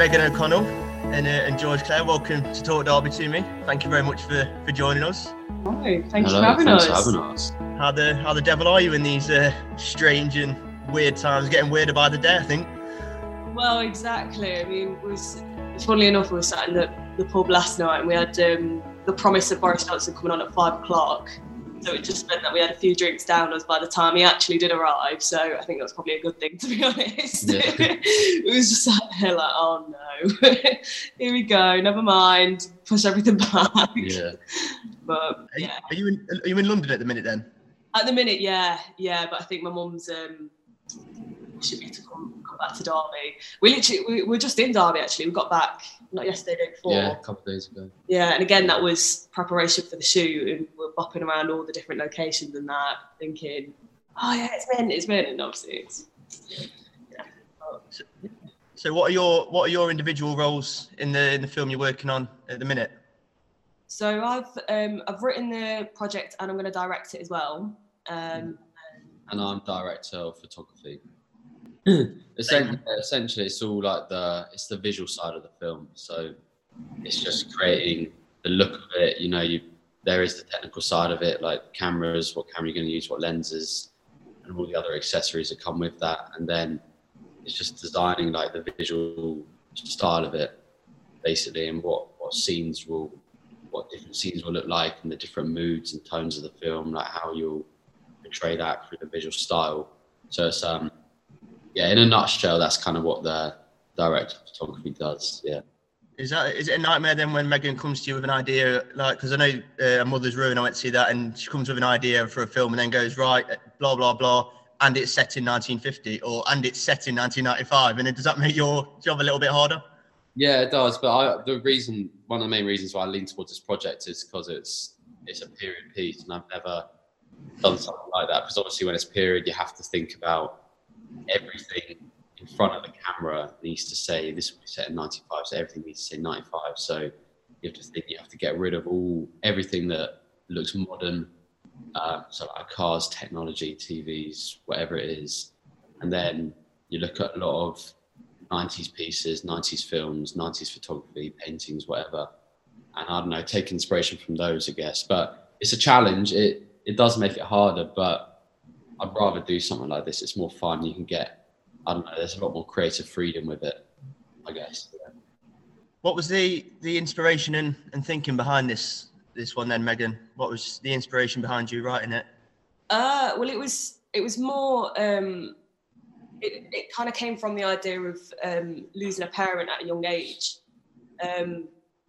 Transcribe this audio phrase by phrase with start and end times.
[0.00, 0.64] Megan O'Connell
[1.12, 3.44] and, uh, and George Clare, welcome to Talk Derby to me.
[3.66, 5.34] Thank you very much for, for joining us.
[5.66, 7.04] Hi, thanks Hello, for having thanks us.
[7.04, 7.52] for having us.
[7.76, 10.56] How the how the devil are you in these uh, strange and
[10.90, 11.50] weird times?
[11.50, 12.66] Getting weirder by the day, I think.
[13.54, 14.58] Well, exactly.
[14.58, 15.42] I mean, it was
[15.80, 18.82] funnily enough, we were sat in the, the pub last night and we had um,
[19.04, 21.28] the promise of Boris Johnson coming on at five o'clock.
[21.80, 24.16] So it just meant that we had a few drinks down us by the time
[24.16, 25.22] he actually did arrive.
[25.22, 27.48] So I think that was probably a good thing, to be honest.
[27.48, 27.60] Yeah.
[27.64, 30.56] it was just like, like, oh no,
[31.18, 33.90] here we go, never mind, push everything back.
[33.96, 34.32] Yeah.
[35.06, 37.44] But Are you, yeah, are you in are you in London at the minute then?
[37.94, 39.26] at the minute, yeah, yeah.
[39.30, 40.50] But I think my mum's um,
[41.60, 43.36] should be to come back to Derby.
[43.60, 45.26] We literally we, we're just in Derby actually.
[45.26, 45.82] We got back
[46.12, 46.92] not yesterday, day before.
[46.92, 47.90] Yeah, a couple of days ago.
[48.06, 51.72] Yeah, and again that was preparation for the shoot, and we're bopping around all the
[51.72, 53.72] different locations and that, thinking,
[54.22, 56.06] oh yeah, it's meant, it's meant, and obviously it's.
[56.50, 56.66] Yeah.
[58.74, 61.78] So what are your what are your individual roles in the in the film you're
[61.78, 62.90] working on at the minute?
[63.88, 67.76] So I've um, I've written the project and I'm going to direct it as well.
[68.08, 68.58] Um,
[69.30, 71.00] And I'm director of photography.
[72.38, 75.88] essentially, essentially, it's all like the it's the visual side of the film.
[75.94, 76.34] So
[77.02, 79.18] it's just creating the look of it.
[79.18, 79.60] You know, you
[80.04, 83.10] there is the technical side of it, like cameras, what camera you're going to use,
[83.10, 83.90] what lenses,
[84.44, 86.30] and all the other accessories that come with that.
[86.36, 86.80] And then
[87.44, 89.44] it's just designing like the visual
[89.74, 90.58] style of it,
[91.24, 93.12] basically, and what what scenes will
[93.70, 96.92] what different scenes will look like and the different moods and tones of the film,
[96.92, 97.64] like how you'll
[98.22, 99.88] portray that through the visual style.
[100.28, 100.90] So it's um
[101.74, 103.54] yeah, in a nutshell, that's kind of what the
[103.96, 105.42] director of photography does.
[105.44, 105.60] Yeah.
[106.18, 108.84] Is that is it a nightmare then when Megan comes to you with an idea
[108.94, 111.68] like because I know uh, Mother's Ruin I went to see that and she comes
[111.68, 113.46] with an idea for a film and then goes right
[113.78, 114.50] blah blah blah
[114.82, 118.38] and it's set in 1950 or and it's set in 1995 and then does that
[118.38, 119.82] make your job a little bit harder?
[120.36, 120.98] Yeah, it does.
[120.98, 124.08] But I, the reason, one of the main reasons why I lean towards this project
[124.08, 124.94] is because it's
[125.26, 126.86] it's a period piece, and I've never
[127.60, 128.42] done something like that.
[128.42, 130.59] Because obviously, when it's period, you have to think about
[131.28, 131.96] everything
[132.38, 135.56] in front of the camera needs to say this will be set in '95, so
[135.56, 136.60] everything needs to say '95.
[136.76, 136.98] So
[137.62, 141.28] you have to think you have to get rid of all everything that looks modern,
[141.94, 145.52] uh, so like cars, technology, TVs, whatever it is,
[146.00, 146.54] and then
[146.88, 147.92] you look at a lot of
[148.50, 152.28] 90s pieces, 90s films, 90s photography, paintings, whatever.
[152.96, 155.04] And I don't know, take inspiration from those, I guess.
[155.04, 156.32] But it's a challenge.
[156.32, 158.29] It it does make it harder, but
[159.00, 160.22] I'd rather do something like this.
[160.22, 160.84] It's more fun.
[160.84, 161.46] You can get,
[161.86, 163.86] I don't know, there's a lot more creative freedom with it,
[164.46, 164.88] I guess.
[166.02, 170.18] What was the the inspiration and, and thinking behind this this one then Megan?
[170.36, 172.26] What was the inspiration behind you writing it?
[172.90, 174.98] Uh, well, it was it was more.
[175.00, 175.56] Um,
[176.40, 179.86] it it kind of came from the idea of um, losing a parent at a
[179.86, 180.56] young age,
[181.22, 181.68] um,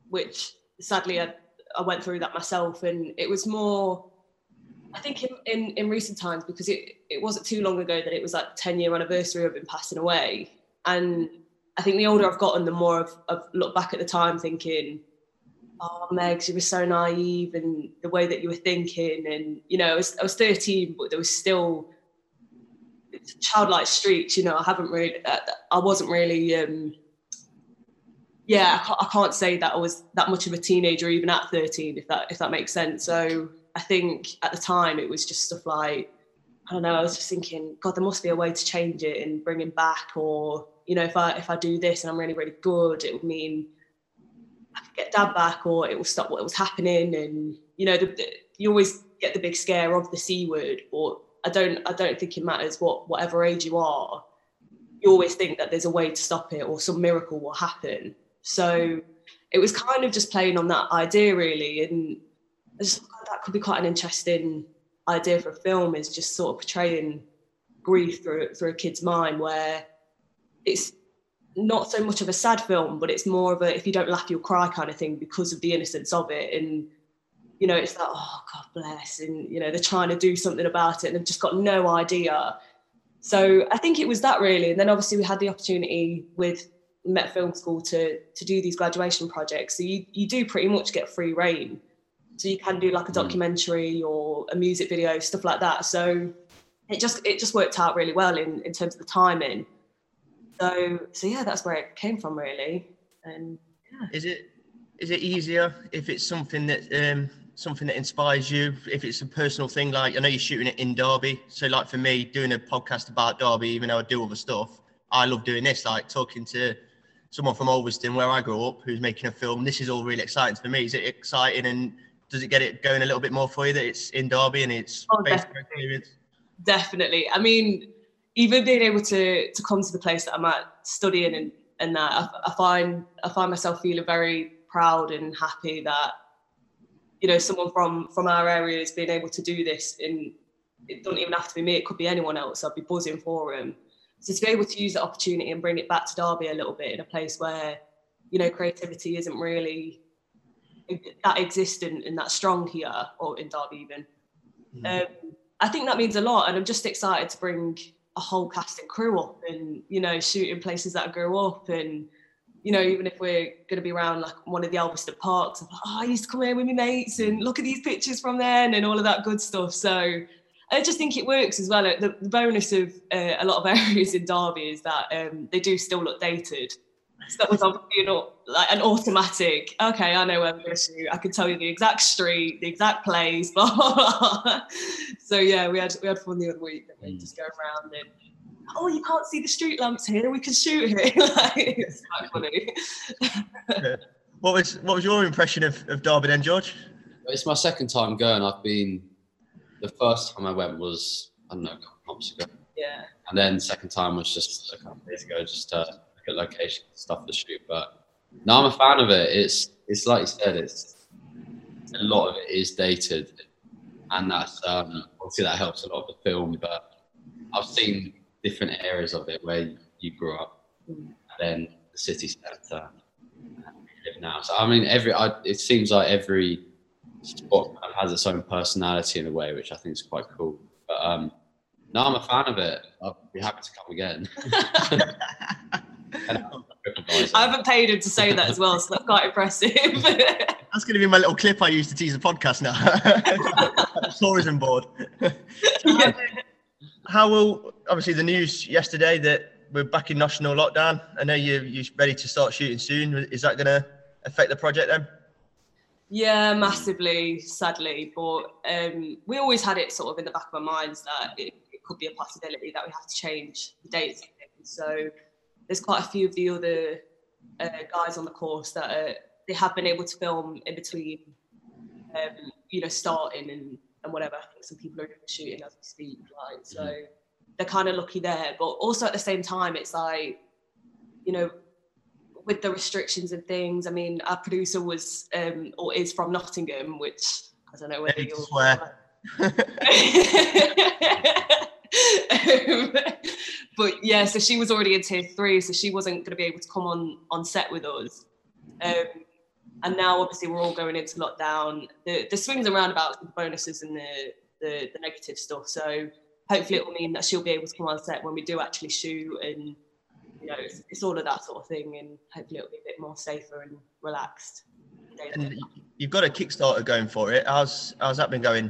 [0.09, 1.34] which sadly I,
[1.78, 4.10] I went through that myself, and it was more.
[4.94, 8.13] I think in, in, in recent times because it, it wasn't too long ago that
[8.13, 10.52] it was like 10 year anniversary of him passing away.
[10.85, 11.29] And
[11.78, 14.38] I think the older I've gotten, the more I've, I've looked back at the time
[14.38, 15.00] thinking,
[15.79, 19.25] oh Megs, you were so naive and the way that you were thinking.
[19.31, 21.90] And, you know, I was, I was 13, but there was still
[23.40, 25.40] childlike streaks, you know, I haven't really, uh,
[25.72, 26.94] I wasn't really, um,
[28.47, 31.29] yeah, I can't, I can't say that I was that much of a teenager even
[31.29, 33.06] at 13, if that, if that makes sense.
[33.06, 36.14] So I think at the time it was just stuff like,
[36.70, 39.04] I don't know, I was just thinking, God, there must be a way to change
[39.04, 40.12] it and bring him back.
[40.16, 43.14] Or, you know, if I, if I do this and I'm really, really good, it
[43.14, 43.68] would mean
[44.76, 47.16] I could get dad back or it will stop what was happening.
[47.16, 48.26] And, you know, the, the,
[48.58, 52.20] you always get the big scare of the C word, but I don't, I don't
[52.20, 54.24] think it matters what, whatever age you are,
[55.02, 58.16] you always think that there's a way to stop it or some miracle will happen.
[58.44, 59.02] So
[59.52, 61.84] it was kind of just playing on that idea really.
[61.84, 62.18] And
[62.79, 64.66] I just that could be quite an interesting
[65.07, 67.23] idea for a film is just sort of portraying
[67.81, 69.83] grief through, through a kid's mind where
[70.66, 70.91] it's
[71.55, 74.09] not so much of a sad film, but it's more of a if you don't
[74.09, 76.53] laugh, you'll cry kind of thing because of the innocence of it.
[76.53, 76.87] And,
[77.59, 79.19] you know, it's like, oh, God bless.
[79.19, 81.87] And, you know, they're trying to do something about it and they've just got no
[81.87, 82.57] idea.
[83.22, 84.72] So I think it was that really.
[84.72, 86.69] And then obviously we had the opportunity with
[87.05, 89.78] Met Film School to, to do these graduation projects.
[89.78, 91.79] So you, you do pretty much get free reign.
[92.41, 95.85] So you can do like a documentary or a music video, stuff like that.
[95.85, 96.34] So
[96.90, 99.67] it just it just worked out really well in, in terms of the timing.
[100.59, 102.88] So so yeah, that's where it came from really.
[103.23, 103.59] And
[103.91, 104.08] yeah.
[104.11, 104.49] Is it
[104.97, 108.73] is it easier if it's something that um, something that inspires you?
[108.91, 111.88] If it's a personal thing, like I know you're shooting it in Derby, so like
[111.88, 115.43] for me, doing a podcast about Derby, even though I do other stuff, I love
[115.43, 116.73] doing this, like talking to
[117.29, 119.64] someone from Alvaston, where I grew up, who's making a film.
[119.64, 120.85] This is all really exciting for me.
[120.85, 121.93] Is it exciting and
[122.31, 124.63] does it get it going a little bit more for you that it's in Derby
[124.63, 125.61] and it's Oh, definitely.
[125.61, 126.07] experience?
[126.63, 127.29] definitely.
[127.29, 127.91] I mean,
[128.35, 131.95] even being able to to come to the place that I'm at studying and and
[131.95, 136.11] that I, I find I find myself feeling very proud and happy that
[137.19, 139.97] you know someone from from our area is being able to do this.
[139.99, 140.31] And
[140.87, 142.63] it doesn't even have to be me; it could be anyone else.
[142.63, 143.75] I'd be buzzing for him.
[144.19, 146.53] So to be able to use that opportunity and bring it back to Derby a
[146.53, 147.79] little bit in a place where
[148.29, 150.01] you know creativity isn't really
[151.23, 154.05] that exist and that strong here or in Derby even.
[154.85, 155.05] Um,
[155.59, 157.78] I think that means a lot, and I'm just excited to bring
[158.17, 161.37] a whole cast and crew up, and you know, shoot in places that I grew
[161.37, 162.07] up, and
[162.63, 165.61] you know, even if we're going to be around like one of the Alvaston parks,
[165.61, 167.81] I'm like, oh, I used to come here with my mates, and look at these
[167.81, 169.73] pictures from then, and all of that good stuff.
[169.73, 170.22] So
[170.72, 171.83] I just think it works as well.
[171.83, 175.59] The, the bonus of uh, a lot of areas in Derby is that um, they
[175.59, 176.73] do still look dated.
[177.31, 179.75] So that was obviously you know, like an automatic.
[179.81, 181.07] Okay, I know where I'm going to shoot.
[181.11, 183.51] I can tell you the exact street, the exact place.
[183.55, 184.61] Blah, blah, blah.
[185.19, 186.87] So yeah, we had we had fun the other week.
[186.89, 187.19] And we Mm.
[187.19, 188.09] just go around and
[188.78, 190.29] oh, you can't see the street lamps here.
[190.29, 190.97] We can shoot here.
[191.35, 192.67] like, it's quite funny.
[194.39, 196.73] What was what was your impression of, of Derby then, George?
[197.28, 198.41] It's my second time going.
[198.43, 199.01] I've been
[199.81, 202.45] the first time I went was I don't know a couple of months ago,
[202.75, 205.85] Yeah, and then second time was just a couple of days ago, just to
[206.28, 207.62] look at location stuff to shoot.
[207.68, 208.06] But
[208.46, 209.29] no, I'm a fan of it.
[209.35, 211.08] It's it's like you said, it's
[212.00, 213.41] a lot of it is dated,
[214.12, 216.58] and that's um, obviously that helps a lot of the film.
[216.59, 216.91] But
[217.53, 218.14] I've seen
[218.44, 222.90] different areas of it where you grew up, and then the city centre,
[223.35, 224.41] and where you live now.
[224.41, 226.66] So I mean, every I, it seems like every
[227.22, 230.26] spot kind of has its own personality in a way, which I think is quite
[230.38, 230.59] cool.
[230.88, 231.32] But um,
[231.94, 232.88] no, I'm a fan of it.
[233.02, 234.29] I'll be happy to come again.
[236.13, 239.72] I haven't paid him to say that as well, so that's quite impressive.
[240.73, 244.09] That's going to be my little clip I use to tease the podcast now.
[244.19, 244.85] Tourism board.
[245.84, 246.13] Yeah.
[247.08, 251.02] How will obviously the news yesterday that we're back in national lockdown?
[251.19, 253.16] I know you you're ready to start shooting soon.
[253.34, 253.85] Is that going to
[254.23, 255.05] affect the project then?
[256.10, 258.13] Yeah, massively, sadly.
[258.15, 261.34] But um, we always had it sort of in the back of our minds that
[261.38, 264.22] it, it could be a possibility that we have to change the dates.
[264.63, 265.10] So
[265.72, 267.00] there's quite a few of the other
[267.62, 269.13] uh, guys on the course that uh,
[269.48, 271.20] they have been able to film in between,
[272.13, 274.36] um, you know, starting and, and whatever.
[274.36, 276.20] I think some people are even shooting as we speak.
[276.20, 276.94] Like, so
[277.58, 278.53] they're kind of lucky there.
[278.60, 280.41] But also at the same time, it's like,
[281.24, 281.50] you know,
[282.46, 283.88] with the restrictions and things.
[283.88, 288.22] I mean, our producer was um, or is from Nottingham, which I don't know whether
[288.22, 288.98] you'll swear.
[289.39, 289.53] um,
[293.81, 296.43] but yeah, so she was already in tier three, so she wasn't going to be
[296.43, 298.25] able to come on on set with us.
[298.81, 299.05] Um,
[299.83, 301.88] and now, obviously, we're all going into lockdown.
[302.05, 305.67] The the swings and roundabouts, the bonuses and the, the the negative stuff.
[305.67, 306.07] So
[306.50, 308.60] hopefully, it will mean that she'll be able to come on set when we do
[308.60, 309.75] actually shoot, and
[310.39, 311.98] you know, it's, it's all of that sort of thing.
[311.98, 314.65] And hopefully, it'll be a bit more safer and relaxed.
[315.33, 315.60] And
[315.98, 317.48] you've got a Kickstarter going for it.
[317.48, 318.69] How's how's that been going?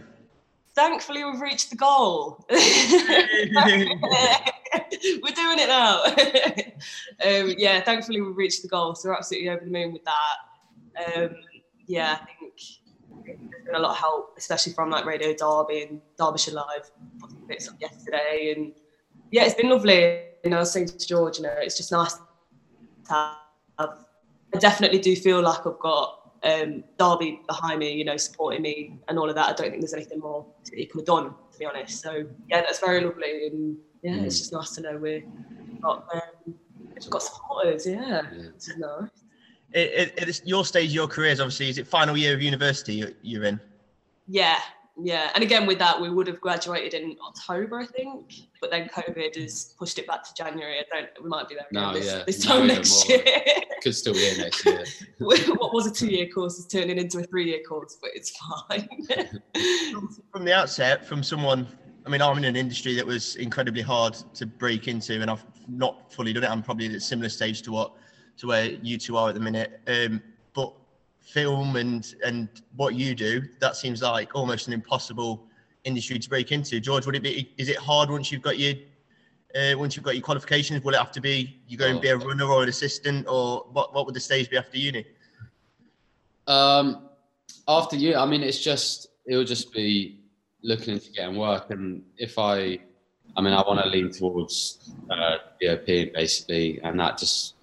[0.73, 2.45] Thankfully, we've reached the goal.
[5.23, 6.03] We're doing it now.
[7.25, 11.15] um, yeah, thankfully we've reached the goal, so we're absolutely over the moon with that.
[11.15, 11.35] Um,
[11.87, 12.53] yeah, I think
[13.25, 16.91] there's been a lot of help, especially from like Radio Derby and Derbyshire Live.
[17.47, 18.73] Bits up yesterday, and
[19.31, 20.23] yeah, it's been lovely.
[20.43, 22.21] And I was saying to George, you know, it's just nice to
[23.79, 24.05] have.
[24.53, 28.99] I definitely do feel like I've got um, Derby behind me, you know, supporting me
[29.07, 29.49] and all of that.
[29.49, 32.01] I don't think there's anything more that you could have done, to be honest.
[32.01, 35.23] So yeah, that's very lovely, and yeah, it's just nice to know we're
[35.81, 36.53] got um,
[36.93, 37.85] we've got supporters.
[37.87, 38.47] Yeah, Yeah.
[38.47, 39.09] which is nice.
[39.73, 41.39] It, it, it's your stage, of your careers.
[41.39, 43.59] Obviously, is it final year of university you're, you're in?
[44.27, 44.59] Yeah,
[45.01, 45.29] yeah.
[45.33, 49.35] And again, with that, we would have graduated in October, I think, but then COVID
[49.39, 50.79] has pushed it back to January.
[50.79, 51.09] I don't.
[51.23, 53.17] We might be there again No, this, yeah, this time even next more.
[53.17, 53.25] year.
[53.81, 54.83] Could still be here next year.
[55.19, 58.87] what was a two-year course is turning into a three-year course, but it's fine.
[60.31, 61.67] From the outset, from someone,
[62.05, 65.45] I mean, I'm in an industry that was incredibly hard to break into, and I've
[65.67, 66.49] not fully done it.
[66.49, 67.93] I'm probably at a similar stage to what
[68.37, 69.79] to where you two are at the minute.
[69.87, 70.21] Um,
[70.53, 70.73] but
[71.19, 75.45] film and and what you do, that seems like almost an impossible
[75.83, 76.79] industry to break into.
[76.79, 77.51] George, would it be?
[77.57, 78.73] Is it hard once you've got your
[79.55, 80.83] uh, once you've got your qualifications?
[80.83, 83.67] Will it have to be you go and be a runner or an assistant, or
[83.71, 83.93] what?
[83.93, 85.05] What would the stage be after uni?
[86.47, 87.09] Um,
[87.67, 90.20] after you, I mean, it's just it'll just be
[90.63, 92.79] looking into getting work, and if I,
[93.35, 97.55] I mean, I want to lean towards uh, DOP basically, and that just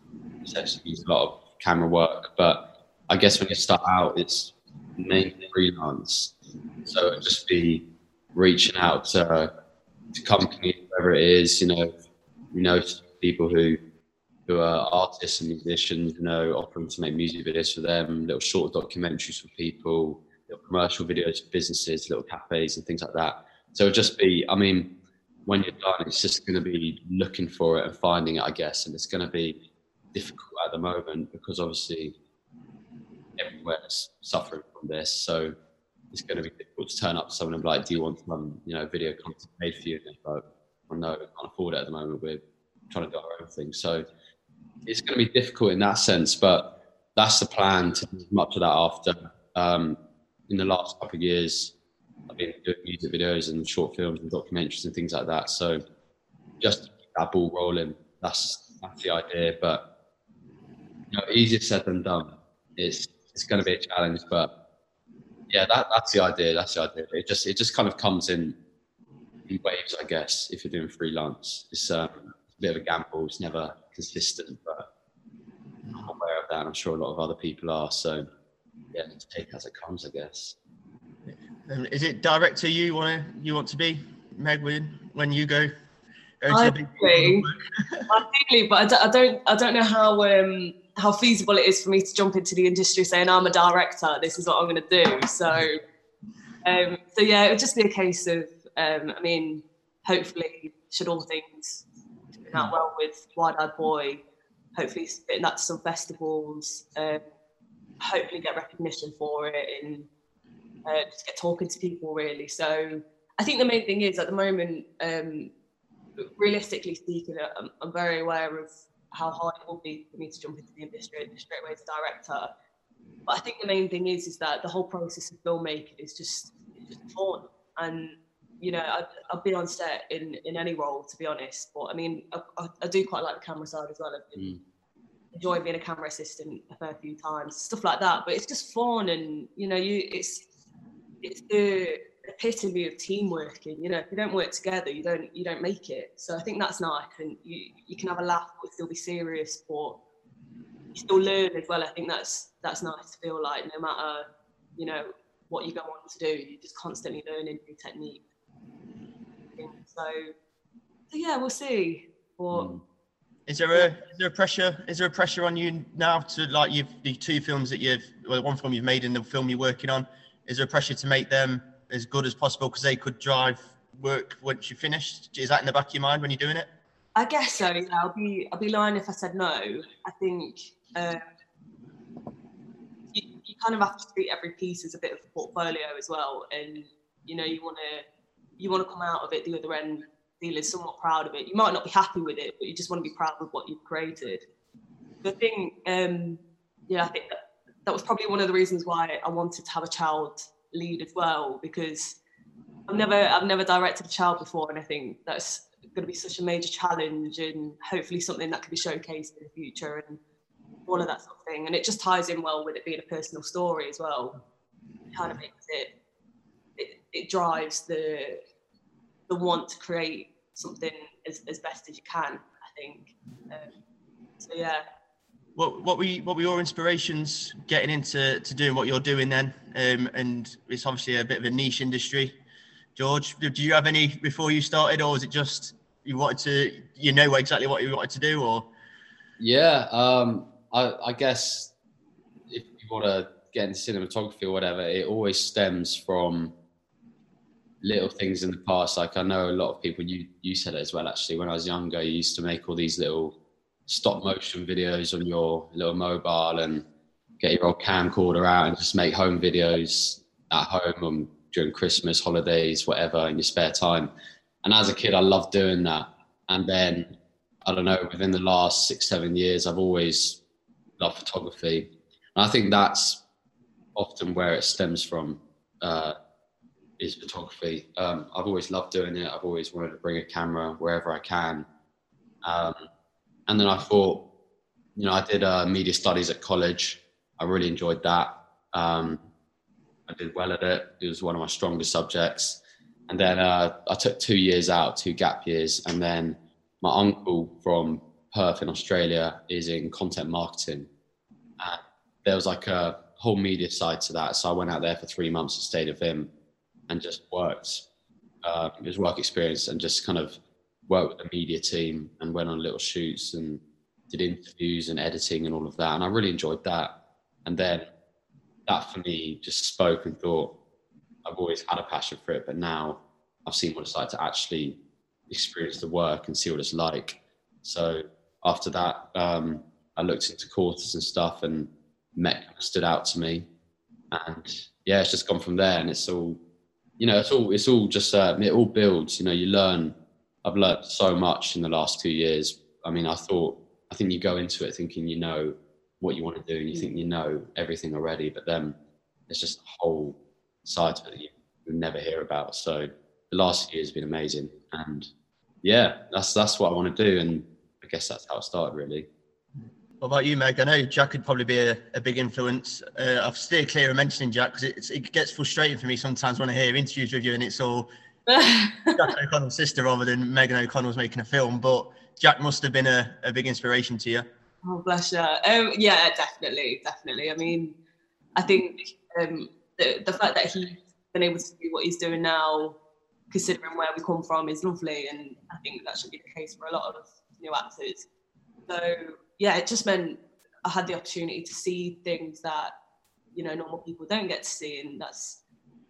[0.43, 2.33] essentially use a lot of camera work.
[2.37, 4.55] But I guess when you start out, it's
[4.97, 6.35] mainly freelance.
[6.85, 7.87] So it'd just be
[8.35, 9.53] reaching out to,
[10.15, 11.93] to companies, wherever it is, you know,
[12.55, 12.81] you know,
[13.21, 13.77] people who
[14.47, 18.41] who are artists and musicians, you know, offering to make music videos for them, little
[18.41, 23.45] short documentaries for people, little commercial videos for businesses, little cafes and things like that.
[23.73, 24.97] So it'll just be, I mean,
[25.45, 28.51] when you're done, it's just going to be looking for it and finding it, I
[28.51, 28.87] guess.
[28.87, 29.71] And it's going to be
[30.13, 32.15] difficult at the moment because obviously
[33.39, 35.13] everywhere's suffering from this.
[35.13, 35.55] So
[36.13, 38.03] it's going to be difficult to turn up to someone and be like, "Do you
[38.03, 40.45] want some, you know, video content made for you?" And they're like,
[40.89, 42.23] "Well, no, we can't afford it at the moment.
[42.23, 42.41] We're
[42.91, 44.05] trying to do our own thing." So
[44.87, 46.83] it's going to be difficult in that sense, but
[47.17, 49.33] that's the plan to much of that after.
[49.57, 49.97] Um,
[50.51, 51.75] in the last couple of years,
[52.31, 55.51] I've been doing music videos and short films and documentaries and things like that.
[55.51, 55.81] So
[56.61, 59.57] just to keep that ball rolling, that's that's the idea.
[59.61, 60.11] But
[61.11, 62.35] you know, easier said than done.
[62.77, 64.71] It's it's going to be a challenge, but
[65.51, 66.55] yeah, that, that's the idea.
[66.55, 67.05] That's the idea.
[67.13, 68.55] It just it just kind of comes in
[69.49, 70.49] in waves, I guess.
[70.51, 73.27] If you're doing freelance, it's um, a bit of a gamble.
[73.27, 74.95] It's never consistent, but
[75.89, 76.67] I'm aware of that.
[76.67, 77.91] I'm sure a lot of other people are.
[77.91, 78.27] So
[78.93, 80.57] yeah, to take as it comes, I guess.
[81.71, 84.01] Um, is it director you want to you want to be,
[84.37, 84.63] Meg?
[84.63, 85.69] When when you go?
[86.41, 86.87] go ideally,
[88.51, 91.83] ideally, but I don't, I don't I don't know how um how feasible it is
[91.83, 94.19] for me to jump into the industry saying I'm a director.
[94.23, 95.27] This is what I'm going to do.
[95.27, 95.51] So
[96.67, 98.45] um so yeah, it would just be a case of
[98.77, 99.63] um I mean
[100.05, 101.85] hopefully should all things
[102.55, 104.21] out well with Wild Eyed Boy.
[104.77, 106.85] Hopefully, spitting that to some festivals.
[106.97, 107.21] Um,
[108.01, 110.05] hopefully, get recognition for it and
[110.87, 112.49] uh, just get talking to people really.
[112.49, 113.01] So
[113.39, 115.51] I think the main thing is at the moment, um,
[116.37, 118.71] realistically speaking, I'm, I'm, very aware of
[119.13, 121.81] how hard it will be for me to jump into the industry straight away as
[121.81, 122.53] a director.
[123.25, 126.15] But I think the main thing is is that the whole process of filmmaking is
[126.15, 126.53] just,
[126.89, 127.43] just fun
[127.79, 128.11] and
[128.61, 131.71] you know, I've, I'd be on set in, in any role, to be honest.
[131.75, 134.13] But I mean, I, I, I do quite like the camera side as well.
[134.15, 134.61] I've been mm.
[135.35, 138.23] Enjoying being a camera assistant a fair few times, stuff like that.
[138.25, 140.47] But it's just fun, and you know, you it's
[141.23, 143.83] it's the epitome of team working.
[143.83, 146.13] You know, if you don't work together, you don't you don't make it.
[146.17, 148.95] So I think that's nice, and you you can have a laugh but still be
[148.95, 149.97] serious, but
[150.93, 151.83] you still learn as well.
[151.83, 154.25] I think that's that's nice to feel like no matter
[154.77, 155.05] you know
[155.49, 158.25] what you go on to do, you're just constantly learning new technique.
[159.87, 160.05] so,
[161.09, 162.09] so yeah, we'll see.
[162.37, 162.81] But mm.
[163.49, 166.47] Is there a is there a pressure is there a pressure on you now to
[166.49, 169.49] like you've the two films that you've well one film you've made and the film
[169.49, 170.07] you're working on?
[170.47, 173.59] Is there a pressure to make them as good as possible because they could drive
[174.01, 175.39] work once you finished?
[175.39, 176.67] Is that in the back of your mind when you're doing it?
[177.17, 177.73] I guess so.
[177.93, 179.49] I'll be I'll be lying if I said no.
[179.49, 180.61] I think
[180.95, 181.17] um,
[183.15, 185.97] you, you kind of have to treat every piece as a bit of a portfolio
[185.99, 186.85] as well, and
[187.25, 188.05] you know you want to
[188.63, 190.03] you want to come out of it the other end
[190.41, 191.49] feeling somewhat proud of it.
[191.49, 193.49] You might not be happy with it, but you just want to be proud of
[193.53, 194.41] what you've created.
[195.23, 196.39] The thing, um,
[196.89, 197.39] yeah, I think that,
[197.85, 200.41] that was probably one of the reasons why I wanted to have a child
[200.73, 202.17] lead as well, because
[202.89, 206.15] I've never I've never directed a child before, and I think that's going to be
[206.15, 210.19] such a major challenge, and hopefully something that can be showcased in the future, and
[210.87, 211.67] all of that sort of thing.
[211.67, 214.45] And it just ties in well with it being a personal story as well.
[215.07, 216.01] It kind of makes it
[216.77, 218.39] it, it drives the
[219.29, 220.91] the want to create something
[221.27, 222.39] as, as best as you can.
[222.39, 223.17] I think.
[223.53, 223.83] Um,
[224.39, 224.81] so yeah.
[225.55, 229.29] What what were you, what were your inspirations getting into to doing what you're doing
[229.29, 229.53] then?
[229.75, 232.33] Um, and it's obviously a bit of a niche industry.
[232.95, 236.83] George, do you have any before you started, or was it just you wanted to
[236.95, 238.65] you know exactly what you wanted to do, or?
[239.41, 241.75] Yeah, um, I, I guess
[242.51, 246.53] if you want to get into cinematography or whatever, it always stems from
[247.83, 248.97] little things in the past.
[248.97, 250.05] Like I know a lot of people.
[250.05, 251.09] You you said it as well.
[251.09, 253.39] Actually, when I was younger, you used to make all these little
[253.87, 256.85] stop motion videos on your little mobile and
[257.41, 260.21] get your old camcorder out and just make home videos
[260.51, 264.11] at home on, during Christmas holidays, whatever, in your spare time.
[264.65, 266.09] And as a kid, I loved doing that.
[266.49, 267.17] And then
[267.67, 270.43] I don't know, within the last six seven years, I've always
[271.01, 271.91] loved photography.
[272.35, 273.23] And I think that's
[273.95, 275.41] often where it stems from.
[275.83, 276.15] Uh,
[277.01, 277.89] is photography.
[277.97, 279.31] Um, I've always loved doing it.
[279.31, 281.65] I've always wanted to bring a camera wherever I can.
[282.45, 282.75] Um,
[283.47, 284.29] and then I thought,
[284.97, 287.01] you know, I did uh, media studies at college.
[287.39, 288.37] I really enjoyed that.
[288.75, 289.21] Um,
[290.09, 290.89] I did well at it.
[291.01, 292.63] It was one of my strongest subjects.
[293.09, 295.83] And then uh, I took two years out, two gap years.
[295.87, 296.37] And then
[296.83, 298.03] my uncle from
[298.35, 300.87] Perth in Australia is in content marketing.
[301.61, 301.81] And
[302.25, 304.37] there was like a whole media side to that.
[304.37, 306.29] So I went out there for three months and stayed with him
[306.89, 307.83] and just worked.
[308.45, 310.39] Uh, was work experience and just kind of
[310.89, 313.61] worked with the media team and went on little shoots and
[314.11, 315.95] did interviews and editing and all of that.
[315.95, 317.05] And I really enjoyed that.
[317.47, 317.83] And then
[318.69, 320.57] that for me just spoke and thought,
[321.27, 323.01] I've always had a passion for it, but now
[323.47, 324.79] I've seen what it's like to actually
[325.31, 327.21] experience the work and see what it's like.
[327.63, 328.03] So
[328.45, 329.63] after that, um,
[329.97, 331.69] I looked into courses and stuff, and
[332.15, 333.47] Met stood out to me.
[334.13, 336.39] And yeah, it's just gone from there, and it's all,
[336.99, 339.19] you know, it's all it's all just uh, it all builds.
[339.19, 339.95] You know, you learn.
[340.45, 342.63] I've learned so much in the last two years.
[342.85, 343.59] I mean, I thought
[343.91, 345.55] I think you go into it thinking you know
[346.01, 348.75] what you want to do and you think you know everything already, but then
[349.27, 350.17] there's just a whole
[350.65, 351.29] side to it that you
[351.67, 352.55] never hear about.
[352.55, 352.89] So
[353.31, 355.07] the last year has been amazing, and
[355.63, 357.45] yeah, that's that's what I want to do, and
[357.83, 359.07] I guess that's how it started really.
[359.99, 360.61] What about you, Meg?
[360.61, 362.83] I know Jack could probably be a, a big influence.
[362.97, 366.49] Uh, I've steered clear of mentioning Jack because it gets frustrating for me sometimes when
[366.49, 367.91] I hear interviews with you and it's all
[368.29, 371.59] Jack O'Connell's sister rather than Megan O'Connell's making a film.
[371.59, 374.23] But Jack must have been a, a big inspiration to you.
[374.67, 375.19] Oh, bless you.
[375.19, 377.33] Um, yeah, definitely, definitely.
[377.33, 377.75] I mean,
[378.37, 378.81] I think
[379.21, 380.77] um, the, the fact that he's
[381.13, 382.77] been able to do what he's doing now,
[383.33, 385.09] considering where we come from, is lovely.
[385.09, 387.09] And I think that should be the case for a lot of
[387.41, 388.07] new actors.
[388.69, 388.79] So,
[389.39, 390.19] yeah, it just meant
[390.65, 392.71] I had the opportunity to see things that,
[393.35, 394.81] you know, normal people don't get to see.
[394.81, 395.45] And that's,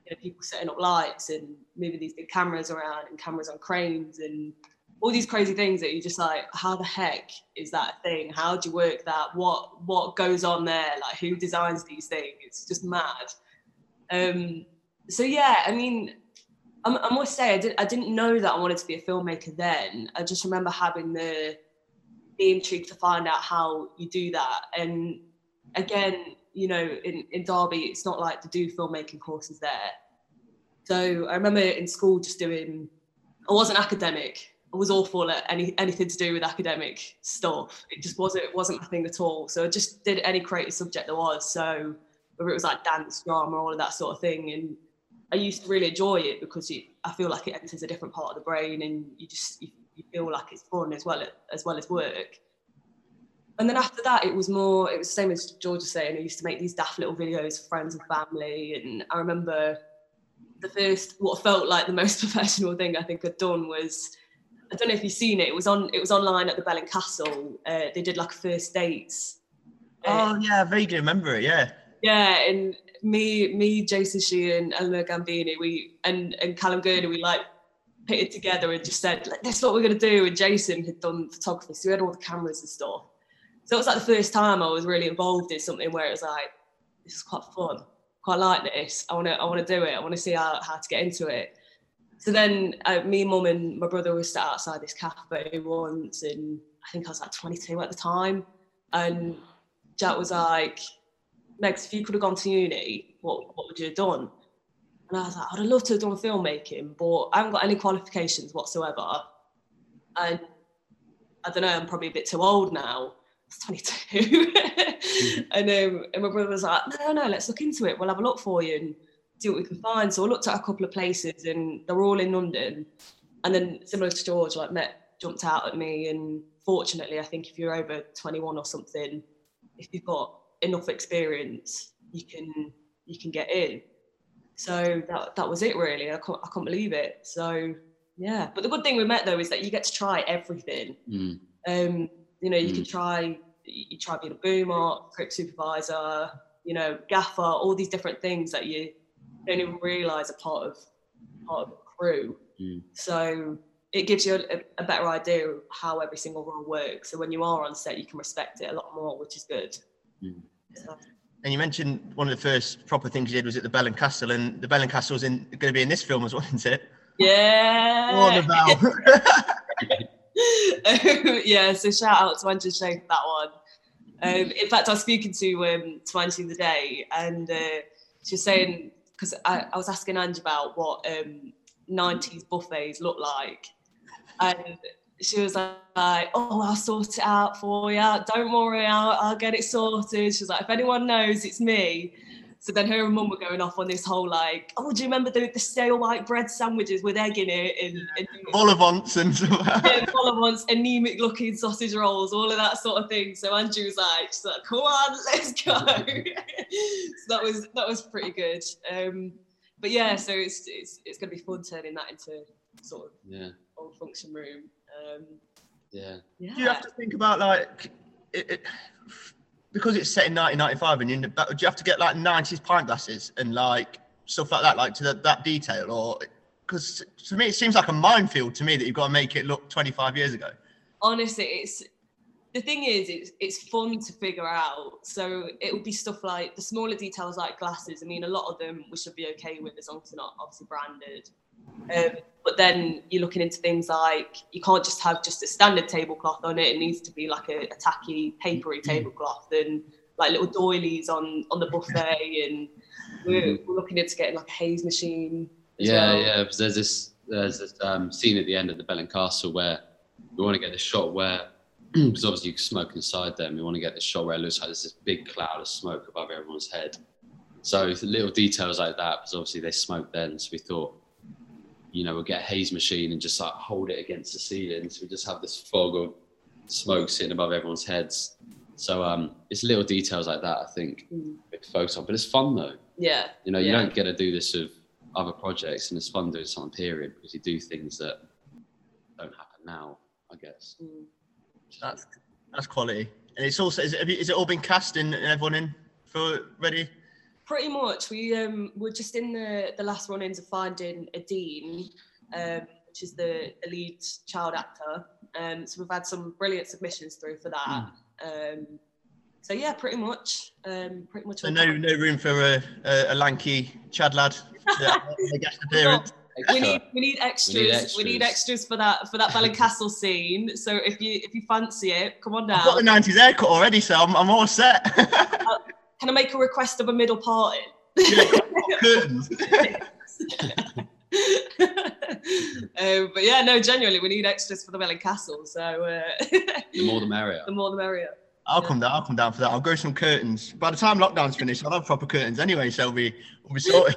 [0.06, 3.58] you know, people setting up lights and moving these big cameras around and cameras on
[3.58, 4.52] cranes and
[5.00, 8.32] all these crazy things that you just like how the heck is that thing?
[8.32, 9.28] How do you work that?
[9.34, 10.92] What what goes on there?
[11.00, 12.34] Like who designs these things?
[12.40, 13.26] It's just mad.
[14.10, 14.66] Um
[15.10, 16.14] so yeah i mean
[16.84, 19.02] i, I must say I, didn't I didn't know that i wanted to be a
[19.02, 20.10] filmmaker then.
[20.14, 21.56] I just remember having the
[22.38, 25.20] the intrigue to find out how you do that and
[25.74, 29.90] again you know in, in derby it's not like to do filmmaking courses there
[30.84, 32.88] so i remember in school just doing
[33.48, 37.86] i wasn't academic I was awful at any anything to do with academic stuff.
[37.90, 39.48] It just wasn't it wasn't my thing at all.
[39.48, 41.50] So I just did any creative subject there was.
[41.50, 41.94] So
[42.36, 44.76] whether it was like dance, drama, all of that sort of thing, and
[45.32, 48.14] I used to really enjoy it because it, I feel like it enters a different
[48.14, 51.22] part of the brain, and you just you, you feel like it's fun as well
[51.52, 52.38] as well as work.
[53.58, 54.90] And then after that, it was more.
[54.90, 56.16] It was the same as George was saying.
[56.16, 59.76] I used to make these daft little videos for friends and family, and I remember
[60.60, 64.16] the first what felt like the most professional thing I think I'd done was
[64.72, 65.48] I don't know if you've seen it.
[65.48, 65.90] It was on.
[65.92, 67.58] It was online at the Bell and Castle.
[67.66, 69.40] Uh, they did like first dates.
[70.04, 71.42] Uh, oh yeah, I vaguely remember it.
[71.42, 71.70] Yeah.
[72.00, 77.40] Yeah, and me, me, Jason Sheehan, Eleanor Gambini, we and and Callum Gurney, we like
[78.08, 81.00] put it together and just said, like, "That's what we're gonna do." And Jason had
[81.00, 83.04] done photography, so we had all the cameras and stuff.
[83.64, 86.10] So it was like the first time I was really involved in something where it
[86.10, 86.50] was like,
[87.04, 87.84] "This is quite fun.
[88.22, 89.04] Quite like this.
[89.08, 89.94] I wanna, I wanna do it.
[89.94, 91.58] I wanna see how how to get into it."
[92.18, 96.58] so then uh, me, mum, and my brother were sat outside this cafe once, and
[96.84, 98.44] I think I was like 22 at the time.
[98.92, 99.36] And
[99.96, 100.80] Jack was like,
[101.62, 104.30] Megs, if you could have gone to uni, what, what would you have done?
[105.08, 107.76] And I was like, I'd love to have done filmmaking, but I haven't got any
[107.76, 109.22] qualifications whatsoever.
[110.20, 110.40] And
[111.44, 113.14] I don't know, I'm probably a bit too old now.
[113.68, 114.52] I was 22.
[115.52, 117.98] and, um, and my brother was like, no, no, let's look into it.
[117.98, 118.76] We'll have a look for you.
[118.76, 118.94] And
[119.38, 120.12] see what we can find.
[120.12, 122.86] So I looked at a couple of places and they're all in London.
[123.44, 126.08] And then similar to George, like Met jumped out at me.
[126.08, 129.22] And fortunately, I think if you're over 21 or something,
[129.76, 132.72] if you've got enough experience, you can
[133.06, 133.80] you can get in.
[134.58, 136.10] So that that was it really.
[136.10, 137.20] I can't I can't believe it.
[137.22, 137.74] So
[138.16, 138.50] yeah.
[138.52, 140.96] But the good thing with Met though is that you get to try everything.
[141.08, 141.38] Mm.
[141.68, 142.74] Um, you know, you mm.
[142.74, 146.30] can try you try being a boomer, script supervisor,
[146.64, 148.90] you know, gaffer, all these different things that you
[149.46, 150.76] don't even realize are part of
[151.46, 152.36] part of the crew.
[152.60, 152.82] Mm.
[152.94, 153.58] So
[153.92, 157.10] it gives you a, a, better idea of how every single role works.
[157.10, 159.44] So when you are on set, you can respect it a lot more, which is
[159.44, 159.78] good.
[160.22, 160.42] Mm.
[160.74, 160.96] So.
[161.44, 163.86] And you mentioned one of the first proper things you did was at the Bell
[163.86, 166.24] and Castle, and the Bell and Castle is in, going to be in this film
[166.24, 166.90] as well, isn't it?
[167.18, 168.16] Yeah.
[168.16, 168.78] What about?
[171.44, 171.72] yeah.
[171.72, 173.48] So shout out to Andrew Shea for that one.
[174.20, 177.82] Um, in fact, I was speaking to um, to Angie the day, and uh,
[178.24, 181.52] she was saying because I, I, was asking Ange about what um,
[181.90, 183.66] 90s buffets look like.
[184.40, 184.78] And
[185.20, 188.02] she was like, oh, I'll sort it out for you.
[188.34, 190.34] Don't worry, I'll, I'll get it sorted.
[190.34, 192.14] She's like, if anyone knows, it's me.
[192.60, 195.06] So then her and mum were going off on this whole like, oh, do you
[195.06, 198.98] remember the, the stale white bread sandwiches with egg in it and, and Vol au
[198.98, 199.82] and stuff.
[199.84, 203.36] yeah, all anemic looking sausage rolls, all of that sort of thing.
[203.36, 205.72] So Angie was like, she's like, come on, let's go.
[205.78, 205.84] so
[207.28, 208.62] that was that was pretty good.
[208.90, 209.32] Um,
[209.80, 212.42] but yeah, so it's it's it's gonna be fun turning that into
[212.82, 214.64] sort of Yeah, old function room.
[214.98, 215.24] Um,
[215.90, 216.16] yeah.
[216.38, 216.54] yeah.
[216.54, 217.90] Do you have to think about like
[218.32, 218.62] it, it,
[219.72, 221.98] because it's set in 1995 and you're in the, back- do you have to get
[221.98, 226.18] like 90s pint glasses and like stuff like that, like to that, that detail, or
[226.66, 229.36] because to me it seems like a minefield to me that you've got to make
[229.36, 230.50] it look 25 years ago.
[231.00, 231.82] honestly it's
[232.54, 236.54] the thing is it's it's fun to figure out so it will be stuff like
[236.56, 239.58] the smaller details like glasses i mean a lot of them we should be okay
[239.60, 241.30] with as long as they're not obviously branded
[241.94, 242.10] um,
[242.44, 246.40] but then you're looking into things like you can't just have just a standard tablecloth
[246.44, 249.82] on it it needs to be like a, a tacky papery tablecloth and
[250.18, 252.68] like little doilies on on the buffet and
[253.24, 256.20] we're, we're looking into getting like a haze machine Yeah, well.
[256.22, 256.42] yeah.
[256.42, 259.52] Because there's this there's this um, scene at the end of the Bell and Castle
[259.52, 259.80] where
[260.36, 261.48] we want to get the shot where
[261.92, 263.56] because obviously you can smoke inside them.
[263.56, 265.68] We want to get the shot where it looks like there's this big cloud of
[265.68, 266.96] smoke above everyone's head.
[267.62, 270.38] So little details like that, because obviously they smoke then.
[270.38, 270.94] So we thought,
[271.92, 274.90] you know, we'll get a haze machine and just like hold it against the ceiling.
[274.90, 276.14] So we just have this fog of
[276.66, 278.36] smoke sitting above everyone's heads.
[278.76, 281.36] So um, it's little details like that I think Mm.
[281.50, 282.04] we focus on.
[282.04, 282.74] But it's fun though.
[282.98, 283.82] yeah You know, you Yeah.
[283.82, 284.70] don't get to do this with
[285.16, 288.16] other projects, and it's fun doing something period because you do things that
[289.18, 289.98] don't happen now.
[290.30, 290.76] I guess.
[290.82, 291.04] Mm.
[291.80, 292.06] That's
[292.52, 295.14] that's quality, and it's also is it, have you, is it all been cast and
[295.14, 295.74] everyone in
[296.04, 296.88] for ready?
[297.48, 298.10] Pretty much.
[298.10, 301.88] We um we're just in the the last run-ins of finding a dean,
[302.34, 305.06] um, which is the, the lead child actor.
[305.40, 307.86] Um, so we've had some brilliant submissions through for that.
[308.22, 308.78] Um,
[309.40, 310.52] so yeah, pretty much.
[310.66, 311.40] Um, pretty much.
[311.40, 311.80] So no done.
[311.80, 316.12] no room for a, a, a lanky Chad lad to have guest appearance.
[316.50, 317.94] we need we need extras.
[317.96, 318.60] We need, extras.
[318.60, 318.66] extras.
[318.66, 320.54] for that for that Bell and Castle scene.
[320.54, 323.80] So if you if you fancy it, come on I've got the 90s haircut already,
[323.80, 324.84] so I'm, I'm all set.
[326.00, 327.62] Can I make a request of a middle parting?
[328.80, 329.28] Curtains.
[332.78, 335.44] um, but yeah, no, genuinely, we need extras for the Bell and Castle.
[335.44, 336.02] So uh,
[336.72, 337.42] The more the merrier.
[337.46, 338.10] the more the merrier.
[338.46, 338.92] I'll come down.
[338.92, 339.50] I'll come down for that.
[339.50, 340.52] I'll grow some curtains.
[340.52, 343.60] By the time lockdown's finished, I'll have proper curtains anyway, so we'll be we'll be
[343.60, 343.96] sorted.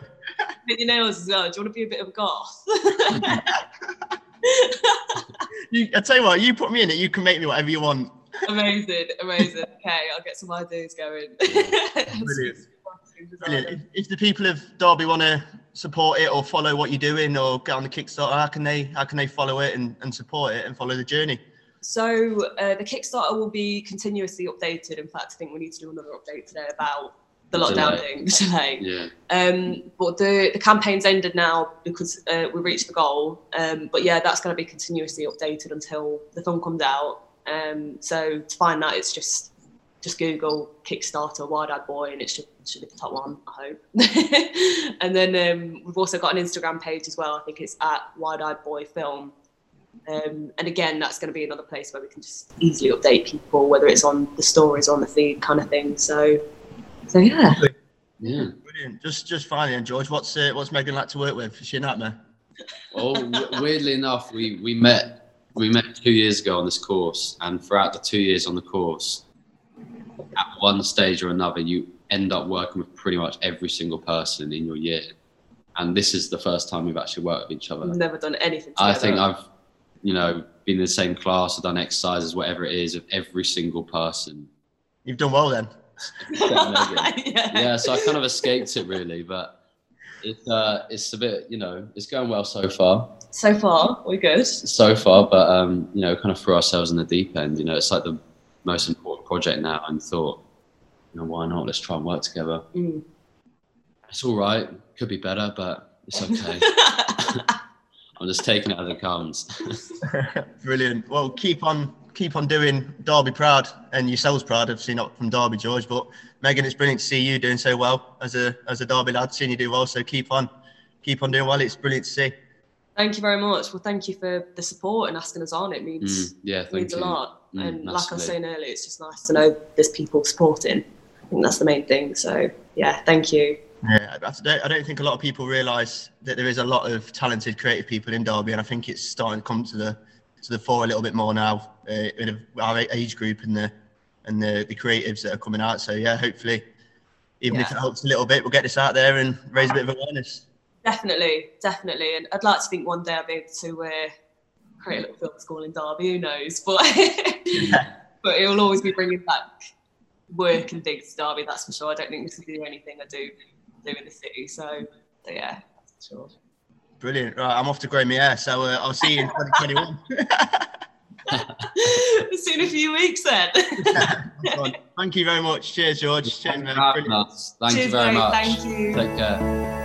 [0.68, 1.50] Paint your nails as well.
[1.50, 2.66] Do you want to be a bit of a goth?
[5.72, 6.98] You, I tell you what, you put me in it.
[6.98, 8.12] You can make me whatever you want.
[8.48, 9.64] Amazing, amazing.
[9.80, 11.28] Okay, I'll get some ideas going.
[11.40, 12.58] Brilliant.
[13.40, 13.68] Brilliant.
[13.70, 17.38] If, if the people of Derby want to support it or follow what you're doing
[17.38, 20.14] or get on the Kickstarter, how can they how can they follow it and, and
[20.14, 21.40] support it and follow the journey?
[21.82, 25.00] So uh, the Kickstarter will be continuously updated.
[25.00, 27.16] In fact, I think we need to do another update today about
[27.50, 27.98] the lockdown delay.
[27.98, 28.80] thing, the delay.
[28.82, 29.08] Yeah.
[29.30, 33.42] Um, but the, the campaign's ended now because uh, we reached the goal.
[33.58, 37.24] Um, but yeah, that's going to be continuously updated until the film comes out.
[37.48, 39.52] Um, so to find that, it's just
[40.02, 43.52] just Google Kickstarter Wild Eyed Boy, and it should should be the top one, I
[43.52, 44.98] hope.
[45.02, 47.36] and then um, we've also got an Instagram page as well.
[47.36, 49.32] I think it's at Wild Eyed Boy Film.
[50.08, 53.26] Um, and again, that's going to be another place where we can just easily update
[53.26, 55.98] people, whether it's on the stories or on the feed kind of thing.
[55.98, 56.40] So,
[57.08, 57.54] so yeah.
[58.20, 58.52] Yeah.
[58.64, 59.02] Brilliant.
[59.02, 61.60] Just just finally, then, George, what's uh, what's Megan like to work with?
[61.60, 62.20] Is she a nightmare?
[62.94, 65.21] Well, w- weirdly enough, we, we met
[65.56, 68.62] we met two years ago on this course, and throughout the two years on the
[68.62, 69.26] course,
[70.38, 74.52] at one stage or another, you end up working with pretty much every single person
[74.54, 75.02] in your year.
[75.78, 77.86] And this is the first time we've actually worked with each other.
[77.86, 78.90] We've never done anything together.
[78.90, 79.46] I think I've,
[80.04, 83.46] you know, been in the same class, I've done exercises, whatever it is, of every
[83.46, 84.48] single person.
[85.06, 85.68] You've done well then.
[86.32, 87.12] yeah.
[87.54, 89.61] Yeah, so I kind of escaped it really, but
[90.24, 93.10] it's uh, it's a bit, you know, it's going well so far.
[93.32, 94.46] So far, we're good.
[94.46, 97.58] so far, but um, you know, kind of threw ourselves in the deep end.
[97.58, 98.20] You know, it's like the
[98.64, 100.44] most important project now, and thought,
[101.14, 101.66] you know, why not?
[101.66, 102.62] Let's try and work together.
[102.76, 103.04] Mm.
[104.10, 104.70] It's all right.
[104.98, 106.60] Could be better, but it's okay.
[108.22, 109.62] I'm just taking it as it comes.
[110.64, 111.10] Brilliant.
[111.10, 114.70] Well, keep on keep on doing Derby proud and yourselves proud.
[114.70, 116.08] Obviously not from Derby, George, but
[116.42, 119.34] Megan, it's brilliant to see you doing so well as a as a Derby lad.
[119.34, 120.50] Seeing you do well, so keep on
[121.04, 121.60] keep on doing well.
[121.62, 122.34] It's brilliant to see.
[122.98, 123.74] Thank you very much.
[123.74, 125.74] Well, thank you for the support and asking us on.
[125.74, 127.00] It means Mm, yeah, thank means you.
[127.00, 127.54] a lot.
[127.54, 128.26] Mm, and like I was massively.
[128.26, 130.80] saying earlier, it's just nice to know there's people supporting.
[131.24, 132.16] I think that's the main thing.
[132.16, 133.58] So yeah, thank you.
[133.90, 137.12] Yeah, I don't think a lot of people realise that there is a lot of
[137.14, 139.98] talented, creative people in Derby, and I think it's starting to come to the
[140.42, 143.72] to the fore a little bit more now uh, in our age group and the
[144.26, 145.82] and the, the creatives that are coming out.
[145.82, 146.64] So yeah, hopefully,
[147.42, 149.74] even if it helps a little bit, we'll get this out there and raise a
[149.74, 150.46] bit of awareness.
[150.86, 152.18] Definitely, definitely.
[152.18, 153.90] And I'd like to think one day I'll be able to uh,
[154.80, 156.14] create a little film school in Derby.
[156.14, 156.62] Who knows?
[156.66, 156.82] But
[158.24, 159.64] but it will always be bringing back
[160.36, 161.44] work and things to Derby.
[161.48, 161.92] That's for sure.
[161.92, 163.30] I don't think this will do anything I do
[163.84, 164.48] do in the city.
[164.48, 164.86] So,
[165.26, 166.30] so yeah, that's for sure.
[167.02, 167.36] Brilliant.
[167.36, 169.98] Right, I'm off to grow my hair, so uh, I'll see you in 2021.
[172.38, 173.50] See you in a few weeks then.
[174.58, 175.74] Right, Thank you very much.
[175.74, 176.26] Cheers, George.
[176.26, 176.76] Cheers, Thank man.
[176.76, 177.14] you for Brilliant.
[177.14, 177.56] having us.
[177.60, 178.14] Thank you very mate.
[178.20, 178.34] much.
[178.34, 178.94] Thank you.
[178.94, 179.81] Take care.